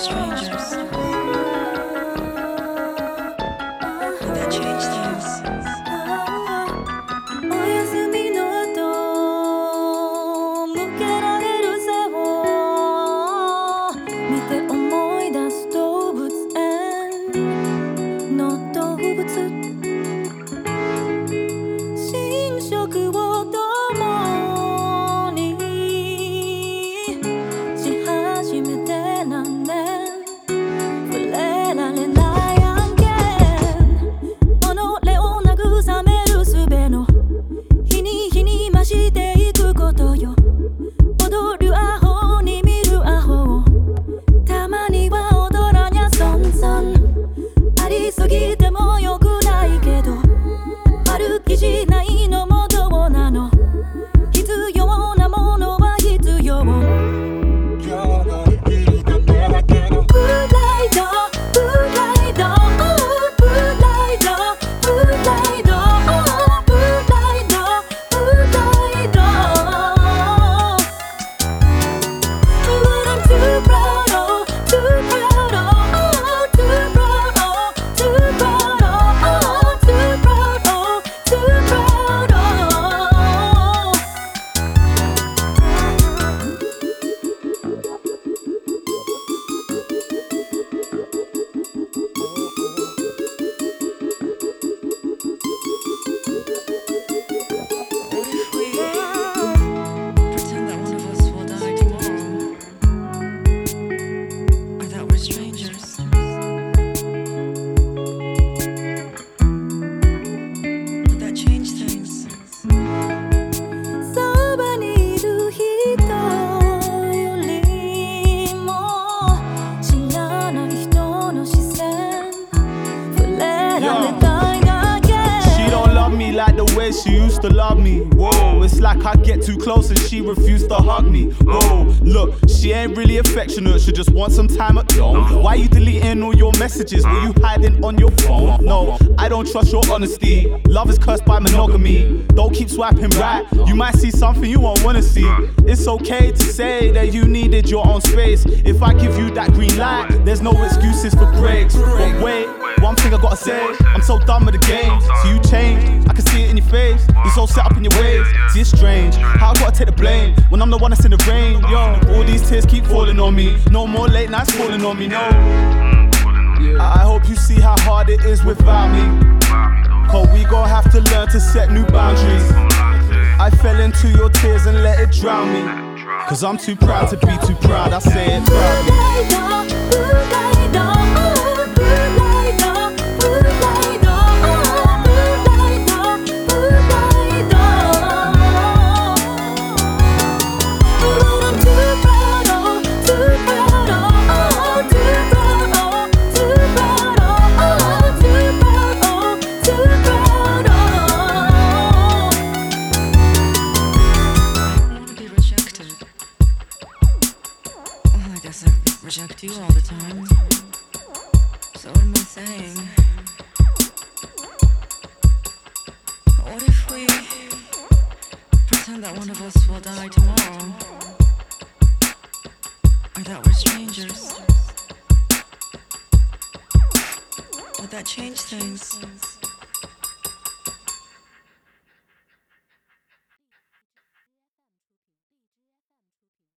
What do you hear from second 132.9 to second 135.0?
really affectionate, she just wants some time at